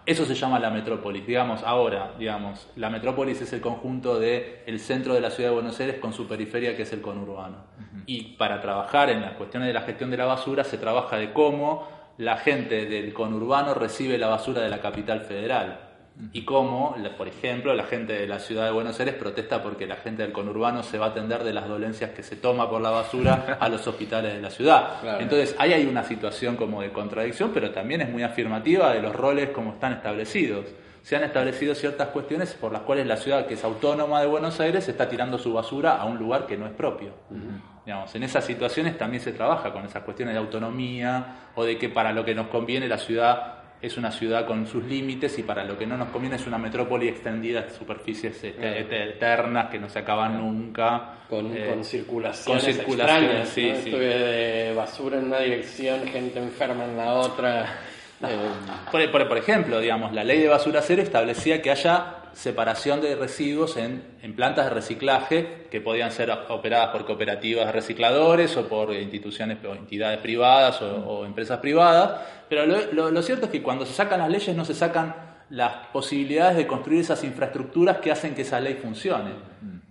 [0.05, 1.25] Eso se llama la metrópolis.
[1.25, 5.55] Digamos, ahora, digamos, la metrópolis es el conjunto del el centro de la ciudad de
[5.55, 7.57] Buenos Aires con su periferia, que es el conurbano.
[8.05, 11.31] Y para trabajar en las cuestiones de la gestión de la basura, se trabaja de
[11.31, 15.82] cómo la gente del conurbano recibe la basura de la capital federal.
[16.31, 19.95] Y cómo, por ejemplo, la gente de la ciudad de Buenos Aires protesta porque la
[19.95, 22.91] gente del conurbano se va a atender de las dolencias que se toma por la
[22.91, 25.01] basura a los hospitales de la ciudad.
[25.01, 25.19] Claro.
[25.21, 29.15] Entonces, ahí hay una situación como de contradicción, pero también es muy afirmativa de los
[29.15, 30.67] roles como están establecidos.
[31.01, 34.59] Se han establecido ciertas cuestiones por las cuales la ciudad, que es autónoma de Buenos
[34.59, 37.11] Aires, está tirando su basura a un lugar que no es propio.
[37.85, 41.89] Digamos, en esas situaciones también se trabaja con esas cuestiones de autonomía o de que
[41.89, 45.63] para lo que nos conviene la ciudad es una ciudad con sus límites y para
[45.63, 49.77] lo que no nos conviene es una metrópoli extendida de superficies este, este, eternas que
[49.77, 51.17] no se acaban nunca.
[51.29, 53.75] Con, Eh, con circulaciones con circulaciones, extrañas, sí, ¿no?
[53.75, 53.81] sí.
[53.89, 57.63] Esto de basura en una dirección, gente enferma en la otra.
[58.21, 58.27] eh,
[58.91, 63.15] Por, por- por ejemplo, digamos, la ley de basura cero establecía que haya separación de
[63.15, 68.67] residuos en, en plantas de reciclaje que podían ser operadas por cooperativas de recicladores o
[68.67, 72.21] por instituciones o entidades privadas o, o empresas privadas.
[72.49, 75.15] Pero lo, lo- lo cierto es que cuando se sacan las leyes no se sacan
[75.49, 79.31] las posibilidades de construir esas infraestructuras que hacen que esa ley funcione.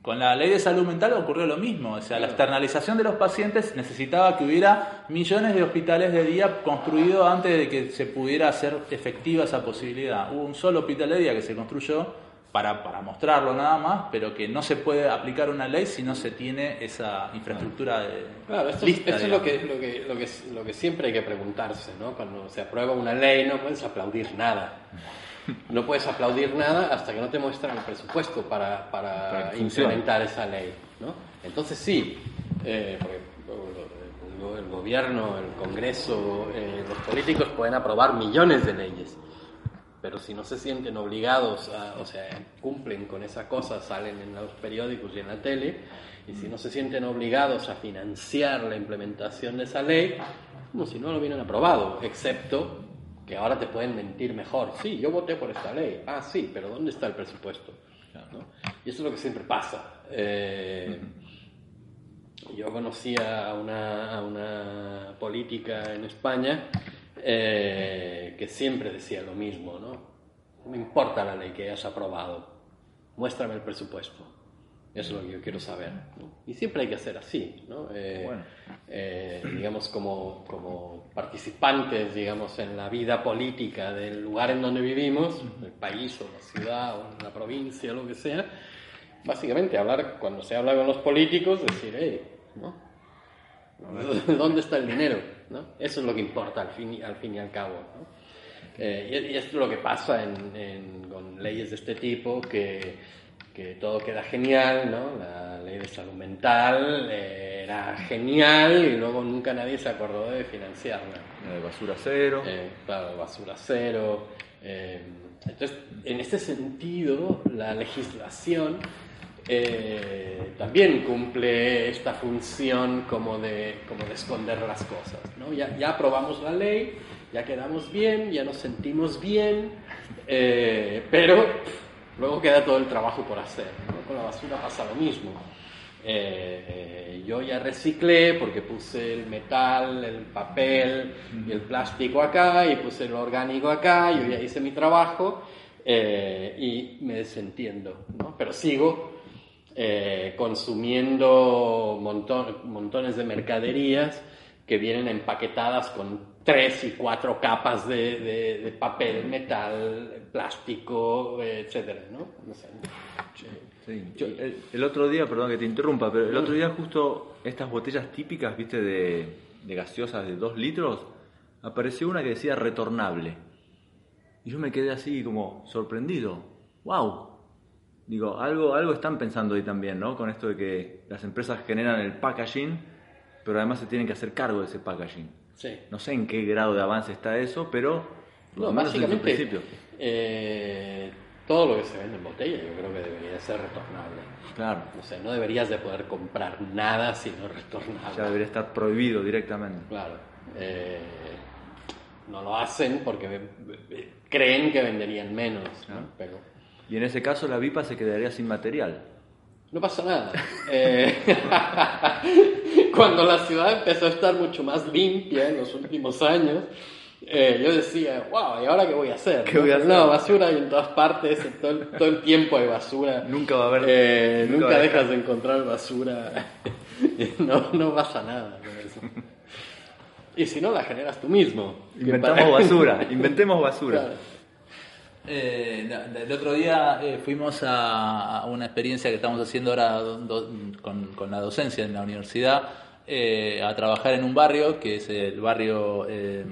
[0.00, 3.14] Con la ley de salud mental ocurrió lo mismo, o sea, la externalización de los
[3.14, 8.48] pacientes necesitaba que hubiera millones de hospitales de día construidos antes de que se pudiera
[8.48, 10.32] hacer efectiva esa posibilidad.
[10.32, 12.12] Hubo un solo hospital de día que se construyó
[12.52, 16.14] para, para mostrarlo nada más, pero que no se puede aplicar una ley si no
[16.14, 20.16] se tiene esa infraestructura de Claro, esto, lista, esto es lo que, lo, que, lo,
[20.16, 22.12] que, lo que siempre hay que preguntarse, ¿no?
[22.12, 24.74] Cuando se aprueba una ley no puedes aplaudir nada.
[25.70, 30.22] No puedes aplaudir nada hasta que no te muestran el presupuesto para, para, Para implementar
[30.22, 31.14] esa ley, ¿no?
[31.42, 32.18] Entonces sí,
[32.64, 32.98] eh,
[34.58, 39.16] el gobierno, el Congreso, eh, los políticos pueden aprobar millones de leyes,
[40.02, 42.28] pero si no se sienten obligados, a, o sea,
[42.60, 45.76] cumplen con esa cosa, salen en los periódicos y en la tele,
[46.26, 50.16] y si no se sienten obligados a financiar la implementación de esa ley,
[50.72, 52.84] como si no lo hubieran aprobado, excepto
[53.24, 54.72] que ahora te pueden mentir mejor.
[54.82, 56.02] Sí, yo voté por esta ley.
[56.04, 57.72] Ah, sí, pero ¿dónde está el presupuesto?
[58.32, 58.44] ¿No?
[58.84, 60.02] Y eso es lo que siempre pasa.
[60.10, 61.00] Eh,
[62.56, 66.68] yo conocía a una, a una política en España
[67.16, 69.92] eh, que siempre decía lo mismo, ¿no?
[70.64, 72.46] No me importa la ley que hayas aprobado,
[73.16, 74.24] muéstrame el presupuesto.
[74.94, 75.90] Eso es lo que yo quiero saber.
[76.18, 76.30] ¿no?
[76.46, 77.88] Y siempre hay que hacer así, ¿no?
[77.94, 78.44] Eh, Bueno.
[78.88, 85.42] eh, digamos, como, como participantes, digamos, en la vida política del lugar en donde vivimos,
[85.62, 88.44] el país o la ciudad o la provincia, lo que sea,
[89.24, 92.20] básicamente hablar, cuando se habla con los políticos, decir, hey,
[92.56, 92.74] ¿no?
[94.26, 95.16] ¿Dónde está el dinero?
[95.52, 95.66] ¿No?
[95.78, 97.74] Eso es lo que importa al fin y al, fin y al cabo.
[97.74, 98.06] ¿no?
[98.78, 102.40] Eh, y, y esto es lo que pasa en- en- con leyes de este tipo,
[102.40, 102.94] que,
[103.54, 105.16] que todo queda genial, ¿no?
[105.18, 110.44] La ley de salud mental eh, era genial y luego nunca nadie se acordó de
[110.44, 111.16] financiarla.
[111.46, 112.42] La de basura cero.
[112.46, 114.28] Eh, claro, basura cero.
[115.44, 118.78] entonces, en este sentido, la legislación
[119.48, 125.20] eh, también cumple esta función como de, como de esconder las cosas.
[125.38, 125.52] ¿no?
[125.52, 126.98] Ya, ya aprobamos la ley,
[127.32, 129.72] ya quedamos bien, ya nos sentimos bien,
[130.24, 131.44] Eh, pero
[132.18, 133.66] luego queda todo el trabajo por hacer.
[133.88, 134.06] ¿no?
[134.06, 135.32] Con la basura pasa lo mismo.
[136.04, 141.12] Eh, yo ya reciclé porque puse el metal, el papel
[141.46, 145.42] y el plástico acá y puse el orgánico acá, yo ya hice mi trabajo
[145.84, 148.36] y me desentiendo, ¿no?
[148.38, 149.12] pero sigo
[149.76, 154.22] eh, consumiendo montón- montones de mercaderías
[154.66, 161.60] que vienen empaquetadas con tres y cuatro capas de, de- de papel, metal, plástico, eh,
[161.66, 162.26] etcétera, ¿no?
[162.46, 162.68] No sé.
[163.86, 167.36] Sí, yo, el, el otro día, perdón que te interrumpa, pero el otro día justo
[167.42, 171.00] estas botellas típicas, viste, de, de gaseosas de 2 litros,
[171.62, 173.34] apareció una que decía retornable.
[174.44, 176.38] Y yo me quedé así como sorprendido.
[176.84, 177.31] ¡Wow!
[178.12, 180.14] Digo, algo, algo están pensando ahí también, ¿no?
[180.18, 182.78] Con esto de que las empresas generan el packaging,
[183.42, 185.30] pero además se tienen que hacer cargo de ese packaging.
[185.54, 185.78] Sí.
[185.90, 188.06] No sé en qué grado de avance está eso, pero
[188.54, 189.62] No, lo básicamente, principio.
[189.98, 191.10] eh,
[191.48, 194.20] todo lo que se vende en botella yo creo que debería ser retornable.
[194.56, 198.14] Claro, O sea, no deberías de poder comprar nada si no es retornable.
[198.14, 199.86] ya debería estar prohibido directamente.
[199.88, 200.16] Claro.
[200.58, 200.98] Eh,
[202.28, 206.08] no lo hacen porque ve- creen que venderían menos, ¿no?
[206.18, 206.51] pero
[206.92, 209.00] Y en ese caso la VIPA se quedaría sin material.
[209.70, 210.30] no pasa nada.
[210.70, 211.14] Eh,
[212.94, 216.64] cuando la ciudad empezó a estar mucho más limpia en los últimos años,
[217.22, 219.44] eh, yo decía, wow, ¿y ahora qué voy a hacer?
[219.44, 219.88] ¿Qué voy a hacer?
[219.88, 223.24] No, basura hay en todas partes, en todo, el- todo el tiempo hay basura.
[223.26, 226.46] Nunca va a haber- Eh, nunca nunca dejas de encontrar basura.
[227.38, 229.00] no, no pasa nada con eso.
[230.36, 231.74] Y si no, la generas tú mismo.
[231.98, 234.00] Inventamos para- basura, inventemos basura.
[234.00, 234.14] Claro.
[235.26, 240.00] Eh, la- el otro día eh, fuimos a, una experiencia que estamos haciendo ahora
[240.82, 242.62] con, la docencia en la universidad,
[243.06, 246.44] eh, a trabajar en un barrio que es el barrio, eh,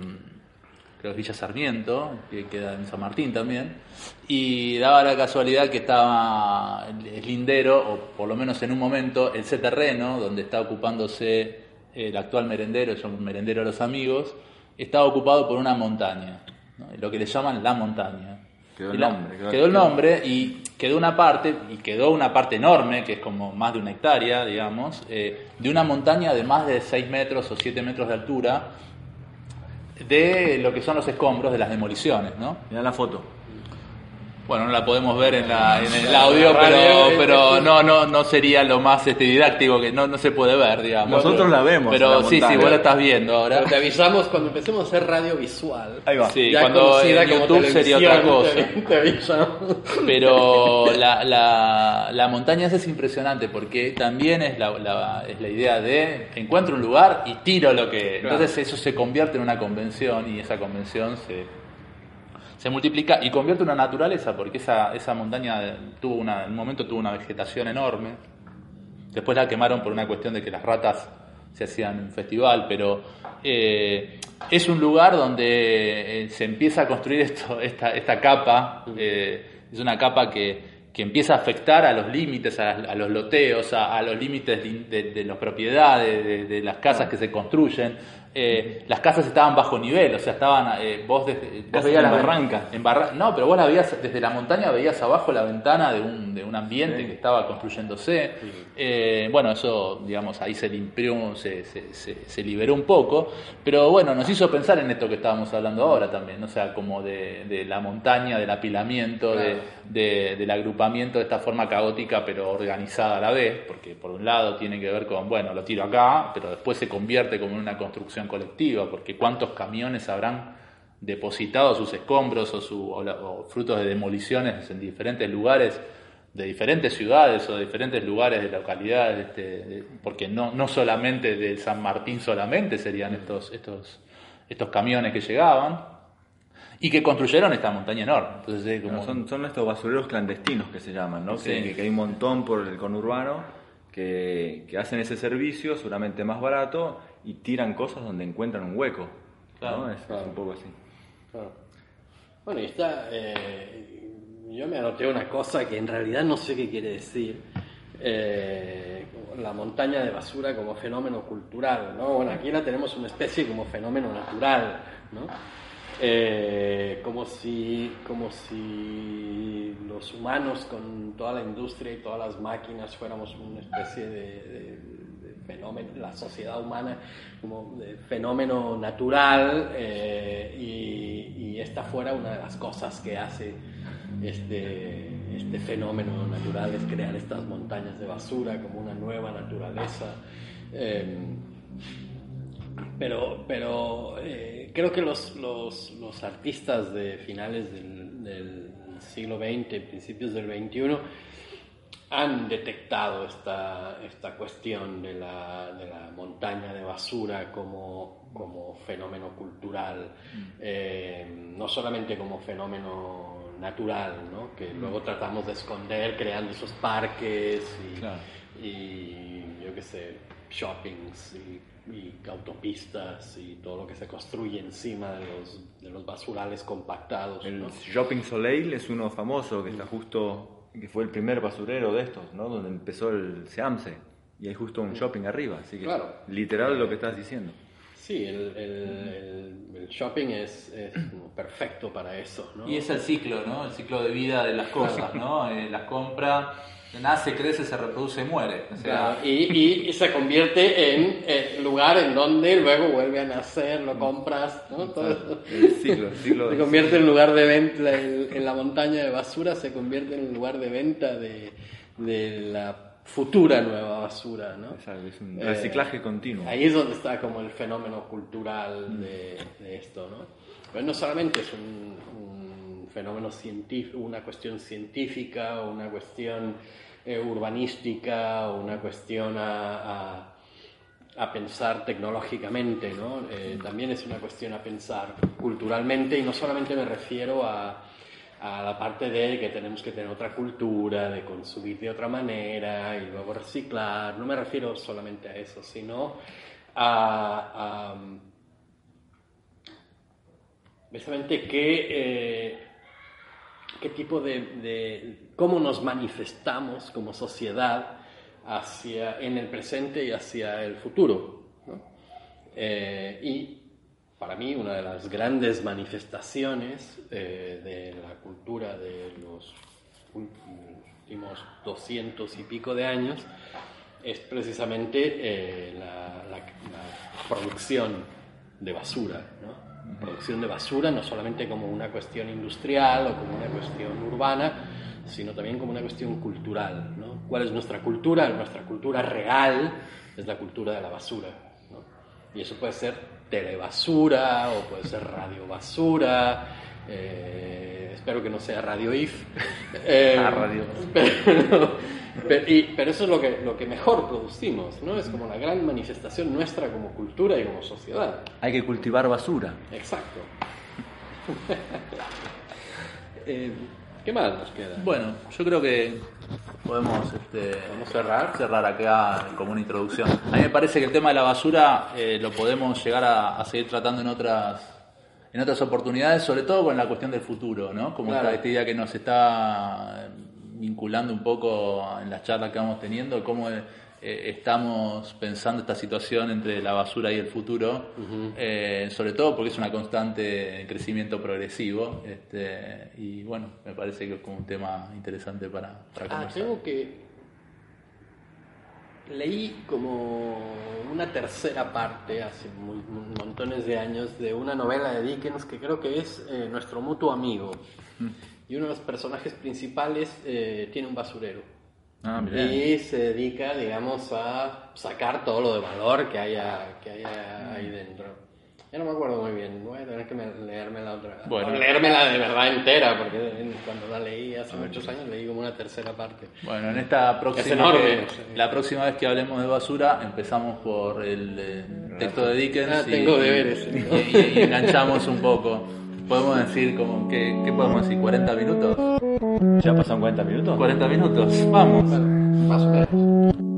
[1.00, 3.74] creo que Villa Sarmiento, que queda en San Martín también,
[4.28, 9.34] y daba la casualidad que estaba el, lindero, o por lo menos en un momento,
[9.34, 14.34] ese terreno donde está ocupándose el actual merendero, un merendero de los amigos,
[14.78, 16.40] estaba ocupado por una montaña,
[16.78, 16.86] ¿no?
[16.98, 18.39] lo que le llaman la montaña.
[18.80, 21.76] Quedó el Y la- nombre, quedó- quedó el quedó- nombre y quedó una parte, y
[21.76, 25.84] quedó una parte enorme, que es como más de una hectárea, digamos, eh, de una
[25.84, 28.68] montaña de más de 6 metros o 7 metros de altura,
[30.08, 32.56] de lo que son los escombros de las demoliciones, ¿no?
[32.70, 33.22] Mirá la foto.
[34.50, 36.76] Bueno, no la podemos ver en, la, en el audio, pero,
[37.16, 40.56] pero este- no, no, no sería lo más este, didáctico, que no, no se puede
[40.56, 41.22] ver, digamos.
[41.22, 43.58] Nosotros la vemos, Pero la sí, sí, vos la estás viendo ahora.
[43.58, 46.00] Pero te avisamos cuando empecemos a hacer radio visual.
[46.04, 46.30] Ahí va.
[46.30, 48.50] Sí, ya cuando conocida en YouTube sería otra cosa.
[48.50, 49.48] televisión, Te, te avisamos.
[50.04, 55.48] Pero la, la, la montaña esa es impresionante porque también es la, la- es la
[55.48, 58.18] idea de encuentro un lugar y tiro lo que...
[58.20, 58.34] Claro.
[58.34, 61.44] Entonces eso se convierte en una convención y esa convención se,
[62.60, 66.86] se multiplica y convierte una naturaleza porque esa, esa montaña tuvo una, en un momento
[66.86, 68.10] tuvo una vegetación enorme.
[69.12, 71.08] Después la quemaron por una cuestión de que las ratas
[71.54, 73.02] se hacían un festival, pero
[73.42, 74.20] eh,
[74.50, 79.80] es un lugar donde eh, se empieza a construir esto, esta, esta capa, eh, es
[79.80, 84.02] una capa que, que empieza a afectar a los límites, a, a los loteos, a,
[84.02, 87.96] los límites de, las propiedades, de, de las casas que se construyen.
[88.32, 92.10] Eh, las casas estaban bajo nivel, o sea, estaban, eh, vos, desde, vos veías en
[92.10, 92.68] la- barranca.
[92.70, 96.00] en barra- no, pero vos la veías desde la montaña, veías abajo la ventana de
[96.00, 98.30] un, de un ambiente que estaba construyéndose.
[98.76, 103.32] Eh, bueno, eso, digamos, ahí se limpió, se, se, se- se liberó un poco,
[103.64, 107.02] pero bueno, nos hizo pensar en esto que estábamos hablando ahora también, o sea, como
[107.02, 109.34] de, de la montaña, del apilamiento,
[109.84, 114.24] de- del agrupamiento de esta forma caótica pero organizada a la vez, porque por un
[114.24, 117.58] lado tiene que ver con, bueno, lo tiro acá, pero después se convierte como en
[117.58, 120.56] una construcción colectiva, porque cuántos camiones habrán
[121.00, 125.80] depositado sus escombros o, su, o la- o frutos de demoliciones en diferentes lugares
[126.34, 131.36] de diferentes ciudades o de diferentes lugares de localidades, este, de- porque no, no solamente
[131.36, 133.98] de San Martín solamente serían estos, estos,
[134.48, 135.84] estos camiones que llegaban
[136.78, 138.28] y que construyeron esta montaña enorme.
[138.40, 141.36] Entonces, es como- Son, son estos basureros clandestinos que se llaman, ¿no?
[141.36, 141.72] Sí.
[141.74, 143.42] Que hay un montón por el conurbano
[143.92, 149.08] que, que hacen ese servicio, seguramente más barato, y tiran cosas donde encuentran un hueco.
[149.58, 149.90] Claro, ¿no?
[149.90, 150.24] Es, es claro.
[150.26, 150.64] un poco así.
[151.32, 151.52] Claro.
[152.44, 153.08] Bueno, y está.
[153.10, 154.08] eh,
[154.50, 157.40] yo me anoté una cosa que en realidad no sé qué quiere decir.
[158.00, 159.04] eh,
[159.38, 162.14] la montaña de basura como fenómeno cultural, ¿no?
[162.14, 164.80] Bueno, aquí la tenemos una especie como fenómeno natural,
[165.12, 165.26] ¿no?
[166.02, 172.96] Eh, como si como si los humanos con toda la industria y todas las máquinas
[172.96, 175.00] fuéramos una especie de, de-
[175.46, 176.96] fenómeno, la sociedad humana
[177.40, 177.78] como
[178.08, 183.52] fenómeno natural eh, y, esta fuera una de las cosas que hace
[184.22, 190.06] este, este fenómeno natural, es crear estas montañas de basura como una nueva naturaleza.
[190.72, 191.18] Eh,
[192.98, 199.80] pero pero eh, creo que los, los, los, artistas de finales del, del siglo XX,
[199.88, 200.98] principios del XXI,
[202.10, 209.30] han detectado esta, esta cuestión de la, de la, montaña de basura como, como fenómeno
[209.36, 210.42] cultural, mm.
[210.60, 214.56] eh, no solamente como fenómeno natural, ¿no?
[214.56, 214.80] que mm.
[214.80, 217.78] luego tratamos de esconder creando esos parques
[218.60, 220.16] y, y yo qué sé,
[220.50, 221.60] shoppings y,
[222.28, 227.44] autopistas y todo lo que se construye encima de los, de los basurales compactados.
[227.44, 232.02] El Shopping Soleil es uno famoso que está justo que fue el primer basurero de
[232.02, 232.48] estos, ¿no?
[232.48, 233.96] Donde empezó el Seamse.
[234.38, 235.86] Y hay justo un shopping arriba, así que
[236.28, 237.52] literal lo que estás diciendo.
[237.94, 240.94] Sí, el, el, shopping es, es,
[241.36, 242.68] perfecto para eso, ¿no?
[242.68, 243.66] Y es el ciclo, ¿no?
[243.66, 245.50] El ciclo de vida de las cosas, ¿no?
[245.50, 246.54] Eh, la compra
[246.98, 248.64] nace, crece, se reproduce y muere.
[249.22, 254.64] y, y, se convierte en el lugar en donde luego vuelve a nacer, lo compras,
[254.70, 254.88] ¿no?
[254.88, 256.16] Todo el ciclo, el
[256.50, 260.34] Se convierte en lugar de venta, en, la montaña de basura se convierte en el
[260.34, 261.52] lugar de venta de,
[261.98, 264.76] de la futura nueva basura, ¿no?
[265.08, 266.48] es un reciclaje continuo.
[266.48, 269.36] Ahí es donde está como el fenómeno cultural de,
[269.68, 270.26] esto, ¿no?
[270.72, 272.39] Pero no solamente es un,
[272.90, 276.56] fenómeno científico, una cuestión científica, o una cuestión
[277.04, 280.34] eh, urbanística, o una cuestión a,
[281.16, 283.28] a, pensar tecnológicamente, ¿no?
[283.30, 287.84] Eh, también es una cuestión a pensar culturalmente y no solamente me refiero a
[288.40, 292.96] a la parte de que tenemos que tener otra cultura, de consumir de otra manera
[292.96, 294.18] y luego reciclar.
[294.18, 296.16] No me refiero solamente a eso, sino
[296.74, 297.94] a, a
[300.90, 302.58] precisamente qué, eh,
[303.80, 307.98] qué tipo de, de, cómo nos manifestamos como sociedad
[308.46, 311.42] hacia, en el presente y hacia el futuro.
[311.66, 311.80] ¿no?
[312.54, 313.60] Eh, y
[314.18, 319.54] para mí una de las grandes manifestaciones eh, de la cultura de los
[320.12, 323.20] últimos doscientos y pico de años
[324.02, 326.08] es precisamente eh, la,
[327.28, 328.04] producción
[328.58, 329.24] de basura.
[329.40, 329.69] ¿no?
[329.98, 334.52] Producción de basura no solamente como una cuestión industrial o como una cuestión urbana,
[335.06, 336.94] sino también como una cuestión cultural.
[336.96, 337.22] ¿no?
[337.28, 338.28] ¿Cuál es nuestra cultura?
[338.28, 339.72] Nuestra cultura real
[340.16, 341.28] es la cultura de la basura.
[341.70, 341.82] ¿no?
[342.34, 342.94] Y eso puede ser
[343.30, 346.46] telebasura o puede ser radio basura.
[346.90, 349.24] Eh, espero que no sea radio if.
[349.86, 350.64] Eh, ah, radio.
[352.26, 352.44] Pero,
[352.76, 354.98] pero, eso es lo que, lo que mejor producimos, ¿no?
[354.98, 358.20] Es como la gran manifestación nuestra como cultura y como sociedad.
[358.40, 359.54] Hay que cultivar basura.
[359.72, 360.20] Exacto.
[363.26, 363.52] eh,
[364.04, 364.76] ¿Qué más nos queda?
[364.82, 366.00] Bueno, yo creo que
[366.64, 367.58] podemos, este,
[367.92, 368.36] cerrar?
[368.36, 370.08] cerrar acá como una introducción.
[370.08, 373.44] A mí me parece que el tema de la basura eh, lo podemos llegar a,
[373.44, 374.79] seguir tratando en otras
[375.32, 377.94] en otras oportunidades, sobre todo con la cuestión del futuro, ¿no?
[377.94, 380.08] Como esta idea que nos está
[380.54, 383.62] vinculando un poco en las charlas que vamos teniendo, cómo eh,
[384.02, 387.92] estamos pensando esta situación entre la basura y el futuro,
[388.36, 392.02] eh, sobre todo porque es una constante crecimiento progresivo.
[392.06, 396.42] Este, y bueno, me parece que es como un tema interesante para, para ah, conversar.
[396.42, 397.09] tengo que.
[399.10, 400.38] Leí como
[400.92, 405.98] una tercera parte hace montones de años de una novela de Dickens que creo que
[405.98, 407.50] es eh, Nuestro mutuo amigo.
[407.98, 408.08] Mm.
[408.48, 411.40] Y uno de los personajes principales tiene un basurero.
[412.02, 417.52] Ah, y se dedica, digamos, a sacar todo lo de valor que haya, que haya
[417.52, 418.06] ahí dentro.
[418.72, 421.22] Ya no me acuerdo muy bien, voy a tener que leerme la otra.
[421.26, 421.50] Bueno.
[421.50, 423.18] Leérmela de verdad entera, porque
[423.64, 426.28] cuando la leí hace muchos años leí como una tercera parte.
[426.44, 427.72] Bueno, en esta próxima.
[428.36, 431.64] la próxima vez que hablemos de basura, empezamos por el eh,
[431.98, 432.72] texto de Dickens.
[432.72, 433.66] Ah, tengo deberes.
[433.74, 435.66] Y, enganchamos un poco.
[436.08, 438.00] Podemos decir, como, ¿qué, ¿qué podemos decir?
[438.00, 439.64] ¿40 minutos?
[439.64, 440.56] ¿Ya pasan 40 minutos?
[440.56, 441.84] 40 minutos, vamos.
[441.90, 443.49] más o menos.